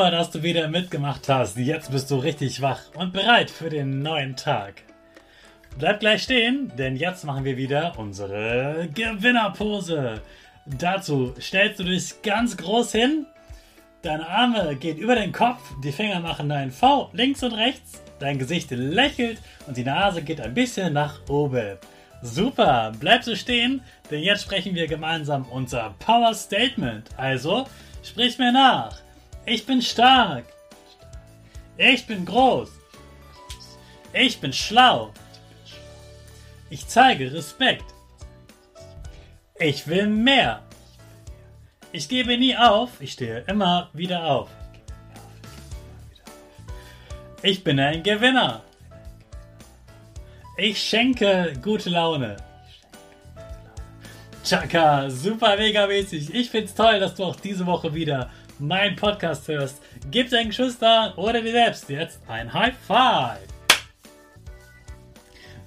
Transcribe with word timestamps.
Super, 0.00 0.12
dass 0.12 0.30
du 0.30 0.42
wieder 0.42 0.66
mitgemacht 0.68 1.28
hast. 1.28 1.58
Jetzt 1.58 1.92
bist 1.92 2.10
du 2.10 2.16
richtig 2.16 2.62
wach 2.62 2.80
und 2.94 3.12
bereit 3.12 3.50
für 3.50 3.68
den 3.68 4.00
neuen 4.00 4.34
Tag. 4.34 4.82
Bleib 5.78 6.00
gleich 6.00 6.22
stehen, 6.22 6.72
denn 6.78 6.96
jetzt 6.96 7.22
machen 7.24 7.44
wir 7.44 7.58
wieder 7.58 7.92
unsere 7.98 8.88
Gewinnerpose. 8.94 10.22
Dazu 10.64 11.34
stellst 11.38 11.80
du 11.80 11.84
dich 11.84 12.22
ganz 12.22 12.56
groß 12.56 12.92
hin, 12.92 13.26
deine 14.00 14.26
Arme 14.26 14.74
gehen 14.76 14.96
über 14.96 15.16
den 15.16 15.32
Kopf, 15.32 15.60
die 15.84 15.92
Finger 15.92 16.20
machen 16.20 16.50
ein 16.50 16.70
V 16.70 17.10
links 17.12 17.42
und 17.42 17.52
rechts, 17.52 18.00
dein 18.20 18.38
Gesicht 18.38 18.70
lächelt 18.70 19.36
und 19.66 19.76
die 19.76 19.84
Nase 19.84 20.22
geht 20.22 20.40
ein 20.40 20.54
bisschen 20.54 20.94
nach 20.94 21.28
oben. 21.28 21.76
Super, 22.22 22.92
bleib 22.98 23.22
so 23.22 23.36
stehen, 23.36 23.82
denn 24.10 24.22
jetzt 24.22 24.44
sprechen 24.44 24.74
wir 24.74 24.86
gemeinsam 24.86 25.44
unser 25.50 25.94
Power 25.98 26.32
Statement. 26.32 27.10
Also, 27.18 27.66
sprich 28.02 28.38
mir 28.38 28.50
nach. 28.50 28.96
Ich 29.52 29.66
bin 29.66 29.82
stark. 29.82 30.44
Ich 31.76 32.06
bin 32.06 32.24
groß. 32.24 32.70
Ich 34.12 34.40
bin 34.40 34.52
schlau. 34.52 35.12
Ich 36.68 36.86
zeige 36.86 37.32
Respekt. 37.32 37.84
Ich 39.58 39.88
will 39.88 40.06
mehr. 40.06 40.62
Ich 41.90 42.08
gebe 42.08 42.38
nie 42.38 42.56
auf. 42.56 42.90
Ich 43.00 43.14
stehe 43.14 43.40
immer 43.48 43.90
wieder 43.92 44.24
auf. 44.24 44.50
Ich 47.42 47.64
bin 47.64 47.80
ein 47.80 48.04
Gewinner. 48.04 48.62
Ich 50.58 50.80
schenke 50.80 51.54
gute 51.60 51.90
Laune. 51.90 52.36
Chaka, 54.44 55.10
super 55.10 55.56
mega 55.56 55.88
mäßig. 55.88 56.32
Ich 56.32 56.50
find's 56.50 56.72
toll, 56.72 57.00
dass 57.00 57.16
du 57.16 57.24
auch 57.24 57.36
diese 57.36 57.66
Woche 57.66 57.92
wieder 57.92 58.30
meinen 58.60 58.96
Podcast 58.96 59.48
hörst, 59.48 59.82
gib 60.10 60.30
deinen 60.30 60.48
Geschwistern 60.48 61.12
oder 61.14 61.40
dir 61.40 61.52
selbst 61.52 61.88
jetzt 61.88 62.20
ein 62.28 62.52
High 62.52 62.74
Five. 62.86 63.38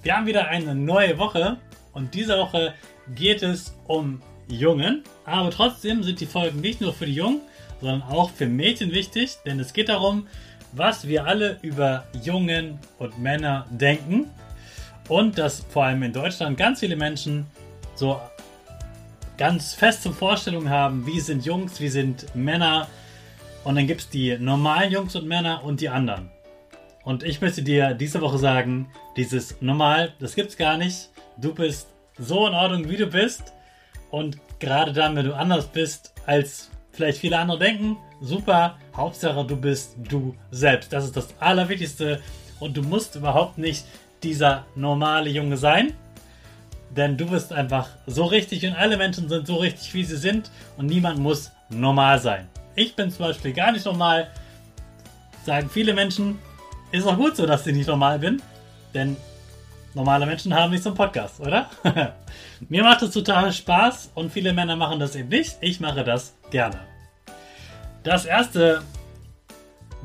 Wir 0.02 0.16
haben 0.16 0.26
wieder 0.26 0.48
eine 0.48 0.74
neue 0.74 1.18
Woche 1.18 1.56
und 1.92 2.14
diese 2.14 2.38
Woche 2.38 2.74
geht 3.14 3.42
es 3.42 3.76
um 3.86 4.22
Jungen, 4.48 5.02
aber 5.24 5.50
trotzdem 5.50 6.02
sind 6.02 6.20
die 6.20 6.26
Folgen 6.26 6.60
nicht 6.60 6.80
nur 6.80 6.92
für 6.92 7.06
die 7.06 7.14
Jungen, 7.14 7.40
sondern 7.80 8.02
auch 8.02 8.30
für 8.30 8.46
Mädchen 8.46 8.92
wichtig, 8.92 9.36
denn 9.46 9.58
es 9.60 9.72
geht 9.72 9.88
darum, 9.88 10.26
was 10.72 11.06
wir 11.06 11.26
alle 11.26 11.58
über 11.62 12.04
Jungen 12.22 12.78
und 12.98 13.18
Männer 13.18 13.66
denken 13.70 14.30
und 15.08 15.38
dass 15.38 15.60
vor 15.68 15.84
allem 15.84 16.02
in 16.02 16.12
Deutschland 16.12 16.56
ganz 16.56 16.80
viele 16.80 16.96
Menschen 16.96 17.46
so 17.94 18.20
ganz 19.36 19.74
feste 19.74 20.12
Vorstellungen 20.12 20.70
haben, 20.70 21.06
wie 21.06 21.20
sind 21.20 21.44
Jungs, 21.44 21.80
wie 21.80 21.88
sind 21.88 22.34
Männer. 22.34 22.88
Und 23.64 23.76
dann 23.76 23.86
gibt 23.86 24.02
es 24.02 24.08
die 24.08 24.36
normalen 24.38 24.92
Jungs 24.92 25.16
und 25.16 25.26
Männer 25.26 25.64
und 25.64 25.80
die 25.80 25.88
anderen. 25.88 26.30
Und 27.04 27.22
ich 27.22 27.40
möchte 27.40 27.62
dir 27.62 27.94
diese 27.94 28.20
Woche 28.20 28.38
sagen, 28.38 28.88
dieses 29.16 29.60
normal, 29.60 30.12
das 30.20 30.34
gibt's 30.34 30.56
gar 30.56 30.76
nicht. 30.76 31.10
Du 31.36 31.54
bist 31.54 31.88
so 32.18 32.46
in 32.46 32.54
Ordnung, 32.54 32.88
wie 32.88 32.96
du 32.96 33.06
bist. 33.06 33.52
Und 34.10 34.38
gerade 34.58 34.92
dann, 34.92 35.16
wenn 35.16 35.26
du 35.26 35.34
anders 35.34 35.66
bist, 35.66 36.14
als 36.26 36.70
vielleicht 36.92 37.18
viele 37.18 37.38
andere 37.38 37.58
denken, 37.58 37.96
super. 38.20 38.78
Hauptsache, 38.96 39.44
du 39.44 39.56
bist 39.56 39.96
du 39.98 40.34
selbst. 40.50 40.92
Das 40.92 41.04
ist 41.04 41.16
das 41.16 41.28
Allerwichtigste. 41.40 42.20
Und 42.60 42.76
du 42.76 42.82
musst 42.82 43.16
überhaupt 43.16 43.58
nicht 43.58 43.84
dieser 44.22 44.64
normale 44.74 45.28
Junge 45.28 45.56
sein, 45.56 45.92
denn 46.96 47.16
du 47.16 47.26
bist 47.26 47.52
einfach 47.52 47.88
so 48.06 48.24
richtig 48.24 48.66
und 48.66 48.74
alle 48.74 48.96
Menschen 48.96 49.28
sind 49.28 49.46
so 49.46 49.56
richtig, 49.56 49.92
wie 49.94 50.04
sie 50.04 50.16
sind 50.16 50.50
und 50.76 50.86
niemand 50.86 51.18
muss 51.18 51.50
normal 51.68 52.18
sein. 52.18 52.48
Ich 52.76 52.94
bin 52.94 53.10
zum 53.10 53.26
Beispiel 53.26 53.52
gar 53.52 53.72
nicht 53.72 53.84
normal, 53.84 54.28
sagen 55.44 55.70
viele 55.70 55.94
Menschen. 55.94 56.38
Ist 56.92 57.06
auch 57.06 57.16
gut 57.16 57.36
so, 57.36 57.46
dass 57.46 57.66
ich 57.66 57.74
nicht 57.74 57.88
normal 57.88 58.18
bin, 58.18 58.40
denn 58.94 59.16
normale 59.94 60.26
Menschen 60.26 60.54
haben 60.54 60.70
nicht 60.70 60.82
so 60.82 60.90
einen 60.90 60.96
Podcast, 60.96 61.40
oder? 61.40 61.68
Mir 62.68 62.82
macht 62.82 63.02
es 63.02 63.10
total 63.10 63.52
Spaß 63.52 64.12
und 64.14 64.32
viele 64.32 64.52
Männer 64.52 64.76
machen 64.76 65.00
das 65.00 65.16
eben 65.16 65.28
nicht. 65.28 65.56
Ich 65.60 65.80
mache 65.80 66.04
das 66.04 66.34
gerne. 66.50 66.78
Das 68.02 68.24
erste 68.24 68.82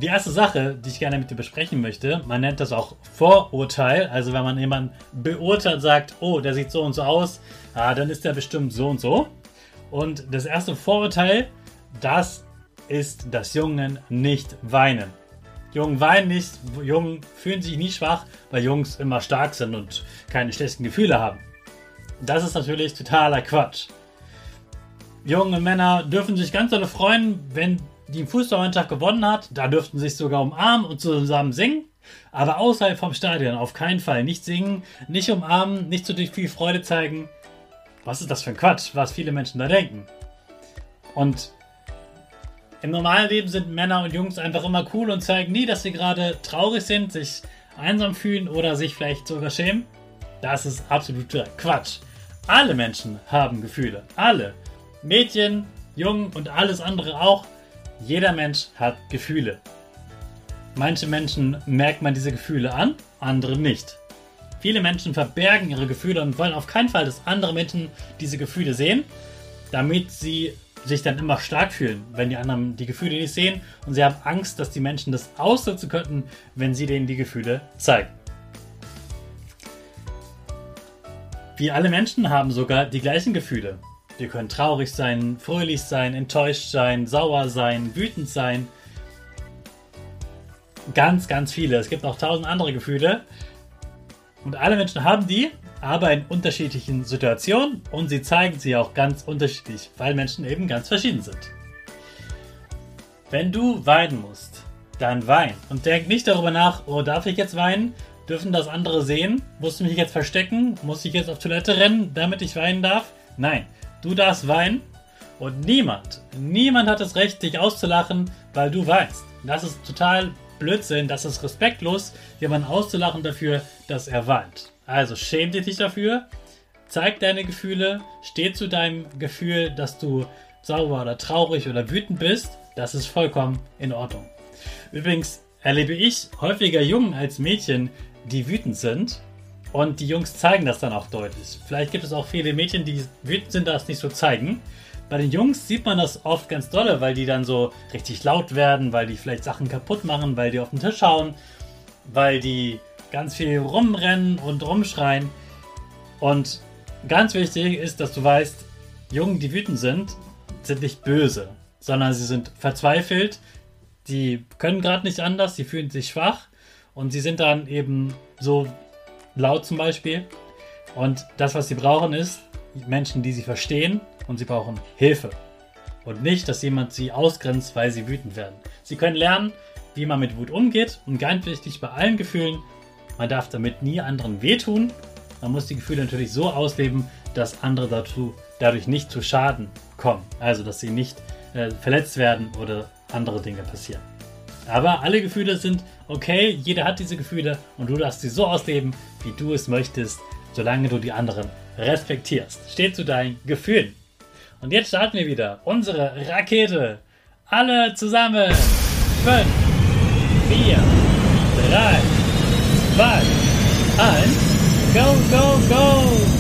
die 0.02 0.08
erste 0.08 0.32
Sache, 0.32 0.76
die 0.76 0.90
ich 0.90 1.00
gerne 1.00 1.18
mit 1.18 1.30
dir 1.30 1.36
besprechen 1.36 1.82
möchte, 1.82 2.22
man 2.26 2.42
nennt 2.42 2.60
das 2.60 2.72
auch 2.72 2.96
Vorurteil. 3.14 4.08
Also 4.08 4.32
wenn 4.32 4.44
man 4.44 4.58
jemanden 4.58 4.94
beurteilt, 5.12 5.82
sagt, 5.82 6.16
oh, 6.22 6.40
der 6.40 6.54
sieht 6.54 6.72
so 6.72 6.84
und 6.84 6.94
so 6.94 7.04
aus, 7.04 7.42
ah, 7.74 7.94
dann 7.94 8.10
ist 8.10 8.24
der 8.24 8.34
bestimmt 8.34 8.72
so 8.72 8.90
und 8.90 9.02
so. 9.02 9.28
Und 9.92 10.26
das 10.32 10.46
erste 10.46 10.76
Vorurteil, 10.76 11.50
das 12.00 12.46
ist, 12.88 13.28
dass 13.32 13.54
Jungen 13.54 14.00
nicht 14.10 14.56
weinen. 14.62 15.10
Jungen 15.74 16.00
weinen 16.00 16.30
nicht, 16.30 16.52
Jungen 16.82 17.22
fühlen 17.36 17.62
sich 17.62 17.78
nie 17.78 17.92
schwach, 17.92 18.26
weil 18.52 18.64
Jungs 18.64 18.96
immer 18.96 19.22
stark 19.22 19.54
sind 19.54 19.76
und 19.76 20.04
keine 20.32 20.52
schlechten 20.54 20.84
Gefühle 20.84 21.20
haben. 21.20 21.40
Das 22.22 22.44
ist 22.44 22.56
natürlich 22.56 22.94
totaler 22.94 23.42
Quatsch. 23.42 23.88
Junge 25.26 25.60
Männer 25.60 26.04
dürfen 26.04 26.38
sich 26.38 26.52
ganz 26.52 26.72
dolle 26.72 26.88
freuen, 26.88 27.40
wenn 27.54 27.80
die 28.12 28.26
Fußballmannschaft 28.26 28.90
gewonnen 28.90 29.26
hat, 29.26 29.50
da 29.52 29.68
dürften 29.68 30.00
sich 30.00 30.16
sogar 30.16 30.42
umarmen 30.42 30.86
und 30.86 31.00
zusammen 31.00 31.54
singen. 31.54 31.86
Aber 32.32 32.58
außerhalb 32.58 32.98
vom 32.98 33.14
Stadion 33.14 33.56
auf 33.56 33.74
keinen 33.74 34.00
Fall. 34.00 34.24
Nicht 34.24 34.44
singen, 34.44 34.84
nicht 35.08 35.30
umarmen, 35.30 35.90
nicht 35.90 36.06
so 36.06 36.16
viel 36.16 36.50
Freude 36.50 36.82
zeigen. 36.82 37.30
Was 38.04 38.22
ist 38.22 38.32
das 38.32 38.44
für 38.44 38.52
ein 38.52 38.58
Quatsch, 38.58 38.92
was 38.94 39.12
viele 39.12 39.32
Menschen 39.32 39.60
da 39.60 39.68
denken? 39.68 40.06
Und 41.14 41.52
im 42.82 42.92
normalen 42.92 43.30
Leben 43.30 43.48
sind 43.48 43.70
Männer 43.70 44.04
und 44.04 44.14
Jungs 44.14 44.38
einfach 44.38 44.64
immer 44.64 44.88
cool 44.94 45.12
und 45.12 45.22
zeigen 45.22 45.52
nie, 45.52 45.66
dass 45.66 45.84
sie 45.84 45.92
gerade 45.92 46.38
traurig 46.42 46.84
sind, 46.84 47.12
sich 47.12 47.42
einsam 47.78 48.16
fühlen 48.16 48.48
oder 48.48 48.76
sich 48.76 48.96
vielleicht 48.96 49.28
sogar 49.28 49.50
schämen. 49.50 49.86
Das 50.42 50.66
ist 50.66 50.84
absoluter 50.90 51.46
Quatsch. 51.58 51.98
Alle 52.48 52.74
Menschen 52.74 53.20
haben 53.28 53.62
Gefühle. 53.62 54.04
Alle. 54.16 54.54
Mädchen, 55.04 55.66
Jungen 55.96 56.32
und 56.34 56.50
alles 56.50 56.82
andere 56.82 57.20
auch. 57.20 57.46
Jeder 58.02 58.32
Mensch 58.32 58.68
hat 58.76 58.98
Gefühle. 59.10 59.60
Manche 60.76 61.06
Menschen 61.06 61.58
merkt 61.66 62.02
man 62.02 62.14
diese 62.14 62.32
Gefühle 62.32 62.74
an, 62.74 62.96
andere 63.20 63.58
nicht. 63.58 63.98
Viele 64.62 64.82
Menschen 64.82 65.14
verbergen 65.14 65.70
ihre 65.70 65.88
Gefühle 65.88 66.22
und 66.22 66.38
wollen 66.38 66.54
auf 66.54 66.68
keinen 66.68 66.90
Fall, 66.90 67.06
dass 67.06 67.22
andere 67.26 67.54
Menschen 67.54 67.90
diese 68.20 68.38
Gefühle 68.38 68.74
sehen, 68.74 69.04
damit 69.72 70.12
sie 70.12 70.54
sich 70.86 71.02
dann 71.02 71.18
immer 71.18 71.40
stark 71.40 71.74
fühlen, 71.74 72.06
wenn 72.14 72.30
die 72.30 72.38
anderen 72.38 72.78
die 72.78 72.86
Gefühle 72.86 73.18
nicht 73.18 73.34
sehen 73.34 73.62
und 73.86 73.96
sie 73.96 74.04
haben 74.04 74.16
Angst, 74.24 74.60
dass 74.60 74.72
die 74.72 74.80
Menschen 74.80 75.12
das 75.12 75.30
ausnutzen 75.38 75.90
könnten, 75.90 76.24
wenn 76.56 76.74
sie 76.74 76.86
denen 76.86 77.06
die 77.06 77.18
Gefühle 77.18 77.62
zeigen. 77.78 78.10
Wir 81.58 81.76
alle 81.76 81.90
Menschen 81.90 82.30
haben 82.30 82.52
sogar 82.52 82.86
die 82.86 83.02
gleichen 83.02 83.34
Gefühle. 83.34 83.80
Wir 84.20 84.28
können 84.28 84.50
traurig 84.50 84.92
sein, 84.92 85.38
fröhlich 85.40 85.82
sein, 85.82 86.14
enttäuscht 86.14 86.70
sein, 86.72 87.08
sauer 87.08 87.48
sein, 87.48 87.96
wütend 87.96 88.28
sein. 88.28 88.68
Ganz, 90.94 91.30
ganz 91.30 91.54
viele. 91.54 91.78
Es 91.78 91.90
gibt 91.90 92.04
auch 92.04 92.18
tausend 92.18 92.46
andere 92.46 92.74
Gefühle. 92.74 93.22
Und 94.44 94.58
alle 94.58 94.76
Menschen 94.76 95.06
haben 95.06 95.26
die, 95.26 95.52
aber 95.80 96.12
in 96.12 96.26
unterschiedlichen 96.28 97.06
Situationen 97.06 97.82
und 97.92 98.10
sie 98.10 98.22
zeigen 98.22 98.60
sie 98.60 98.76
auch 98.76 98.94
ganz 98.94 99.24
unterschiedlich, 99.24 99.90
weil 99.98 100.16
Menschen 100.16 100.44
eben 100.44 100.68
ganz 100.68 100.90
verschieden 100.90 101.22
sind. 101.22 101.40
Wenn 103.30 103.54
du 103.54 103.86
weinen 103.86 104.22
musst, 104.22 104.64
dann 104.98 105.28
wein 105.28 105.54
und 105.70 105.86
denk 105.86 106.10
nicht 106.10 106.28
darüber 106.28 106.52
nach, 106.52 106.84
oh, 106.88 107.04
darf 107.04 107.26
ich 107.26 107.38
jetzt 107.38 107.56
weinen? 107.56 107.94
Dürfen 108.28 108.52
das 108.52 108.68
andere 108.68 109.02
sehen? 109.04 109.42
Muss 109.60 109.80
ich 109.80 109.88
mich 109.88 109.98
jetzt 109.98 110.12
verstecken? 110.12 110.76
Muss 110.84 111.06
ich 111.06 111.14
jetzt 111.14 111.30
auf 111.30 111.40
Toilette 111.40 111.78
rennen, 111.78 112.12
damit 112.14 112.42
ich 112.42 112.56
weinen 112.56 112.82
darf? 112.82 113.12
Nein, 113.38 113.66
du 114.02 114.16
darfst 114.16 114.48
weinen 114.48 114.82
und 115.40 115.62
niemand, 115.62 116.22
niemand 116.38 116.90
hat 116.90 117.00
das 117.00 117.16
Recht, 117.16 117.42
dich 117.42 117.60
auszulachen, 117.60 118.30
weil 118.54 118.72
du 118.72 118.86
weinst. 118.88 119.24
Das 119.44 119.64
ist 119.64 119.86
total 119.86 120.32
Blödsinn, 120.60 121.08
das 121.08 121.26
ist 121.26 121.42
respektlos, 121.42 122.14
jemanden 122.40 122.68
auszulachen 122.68 123.24
dafür, 123.24 123.62
dass 123.88 124.08
er 124.08 124.28
weint. 124.28 124.72
Also 124.86 125.16
schäm 125.16 125.52
dich 125.52 125.78
dafür, 125.78 126.28
zeig 126.88 127.20
deine 127.20 127.46
Gefühle, 127.46 128.02
steh 128.22 128.52
zu 128.52 128.68
deinem 128.68 129.06
Gefühl, 129.18 129.70
dass 129.70 129.98
du 129.98 130.26
sauber 130.62 131.02
oder 131.02 131.18
traurig 131.18 131.70
oder 131.70 131.90
wütend 131.90 132.20
bist. 132.20 132.58
Das 132.76 132.96
ist 132.96 133.06
vollkommen 133.06 133.60
in 133.78 133.94
Ordnung. 133.94 134.28
Übrigens 134.92 135.42
erlebe 135.62 135.94
ich 135.94 136.28
häufiger 136.42 136.82
Jungen 136.82 137.14
als 137.14 137.40
Mädchen, 137.40 137.90
die 138.26 138.48
wütend 138.48 138.76
sind. 138.76 139.22
Und 139.72 140.00
die 140.00 140.08
Jungs 140.08 140.36
zeigen 140.36 140.66
das 140.66 140.80
dann 140.80 140.94
auch 140.94 141.08
deutlich. 141.08 141.60
Vielleicht 141.68 141.92
gibt 141.92 142.04
es 142.04 142.14
auch 142.14 142.26
viele 142.26 142.54
Mädchen, 142.54 142.86
die 142.86 143.04
wütend 143.24 143.52
sind, 143.52 143.68
das 143.68 143.88
nicht 143.88 144.00
so 144.00 144.10
zeigen. 144.10 144.62
Bei 145.10 145.18
den 145.18 145.32
Jungs 145.32 145.68
sieht 145.68 145.86
man 145.86 145.98
das 145.98 146.26
oft 146.26 146.50
ganz 146.50 146.70
dolle, 146.70 147.02
weil 147.02 147.14
die 147.14 147.26
dann 147.26 147.44
so 147.44 147.74
richtig 147.94 148.24
laut 148.24 148.56
werden, 148.56 148.94
weil 148.94 149.08
die 149.08 149.18
vielleicht 149.18 149.44
Sachen 149.44 149.68
kaputt 149.68 150.06
machen, 150.06 150.38
weil 150.38 150.52
die 150.52 150.60
auf 150.60 150.70
den 150.70 150.80
Tisch 150.80 151.02
hauen, 151.02 151.34
weil 152.14 152.40
die 152.40 152.80
ganz 153.12 153.36
viel 153.36 153.58
rumrennen 153.58 154.40
und 154.40 154.66
rumschreien. 154.66 155.30
Und 156.20 156.62
ganz 157.08 157.34
wichtig 157.34 157.78
ist, 157.78 158.00
dass 158.00 158.14
du 158.14 158.24
weißt, 158.24 158.66
Jungen, 159.12 159.40
die 159.40 159.52
wütend 159.52 159.80
sind, 159.80 160.12
sind 160.62 160.82
nicht 160.82 161.04
böse, 161.04 161.50
sondern 161.80 162.14
sie 162.14 162.26
sind 162.26 162.52
verzweifelt, 162.60 163.40
die 164.08 164.46
können 164.58 164.82
gerade 164.82 165.08
nicht 165.08 165.20
anders, 165.20 165.56
sie 165.56 165.64
fühlen 165.64 165.90
sich 165.90 166.10
schwach 166.10 166.48
und 166.94 167.12
sie 167.12 167.20
sind 167.20 167.40
dann 167.40 167.68
eben 167.68 168.14
so 168.40 168.68
laut 169.40 169.66
zum 169.66 169.78
Beispiel. 169.78 170.26
Und 170.96 171.26
das, 171.38 171.56
was 171.56 171.68
sie 171.68 171.76
brauchen, 171.76 172.14
ist 172.14 172.42
Menschen, 172.88 173.22
die 173.24 173.32
sie 173.32 173.42
verstehen 173.42 174.02
und 174.28 174.38
sie 174.38 174.46
brauchen 174.46 174.80
Hilfe. 174.96 175.30
Und 176.06 176.24
nicht, 176.24 176.48
dass 176.48 176.62
jemand 176.62 176.94
sie 176.94 177.12
ausgrenzt, 177.12 177.76
weil 177.76 177.92
sie 177.92 178.08
wütend 178.08 178.36
werden. 178.36 178.56
Sie 178.84 178.96
können 178.96 179.16
lernen, 179.16 179.52
wie 179.96 180.06
man 180.06 180.20
mit 180.20 180.38
Wut 180.38 180.50
umgeht 180.50 181.00
und 181.06 181.18
ganz 181.18 181.46
wichtig 181.46 181.82
bei 181.82 181.90
allen 181.90 182.18
Gefühlen, 182.18 182.60
man 183.18 183.28
darf 183.28 183.50
damit 183.50 183.84
nie 183.84 184.00
anderen 184.00 184.42
wehtun. 184.42 184.94
Man 185.42 185.52
muss 185.52 185.68
die 185.68 185.76
Gefühle 185.76 186.04
natürlich 186.04 186.32
so 186.32 186.50
ausleben, 186.50 187.06
dass 187.34 187.64
andere 187.64 187.88
dazu, 187.88 188.34
dadurch 188.60 188.88
nicht 188.88 189.12
zu 189.12 189.22
Schaden 189.22 189.68
kommen. 189.98 190.24
Also, 190.40 190.64
dass 190.64 190.80
sie 190.80 190.90
nicht 190.90 191.22
äh, 191.54 191.70
verletzt 191.70 192.18
werden 192.18 192.50
oder 192.62 192.90
andere 193.12 193.42
Dinge 193.42 193.62
passieren. 193.64 194.02
Aber 194.70 195.02
alle 195.04 195.22
Gefühle 195.22 195.58
sind 195.58 195.84
okay, 196.08 196.50
jeder 196.64 196.86
hat 196.86 197.00
diese 197.00 197.18
Gefühle 197.18 197.58
und 197.78 197.90
du 197.90 197.96
darfst 197.96 198.22
sie 198.22 198.30
so 198.30 198.46
ausleben, 198.46 198.94
wie 199.24 199.34
du 199.38 199.54
es 199.54 199.68
möchtest, 199.68 200.20
solange 200.54 200.90
du 200.90 201.00
die 201.00 201.12
anderen 201.12 201.48
respektierst. 201.78 202.60
Steht 202.72 202.96
zu 202.96 203.04
deinen 203.06 203.40
Gefühlen. 203.46 203.96
Und 204.62 204.72
jetzt 204.72 204.90
starten 204.90 205.18
wir 205.18 205.28
wieder 205.28 205.62
unsere 205.64 206.14
Rakete. 206.28 207.00
Alle 207.48 207.94
zusammen. 207.96 208.52
5, 209.24 209.46
4, 210.50 210.78
3, 211.70 212.00
2, 212.96 213.04
1. 213.98 214.50
Go, 214.94 215.16
go, 215.30 215.60
go! 215.70 216.39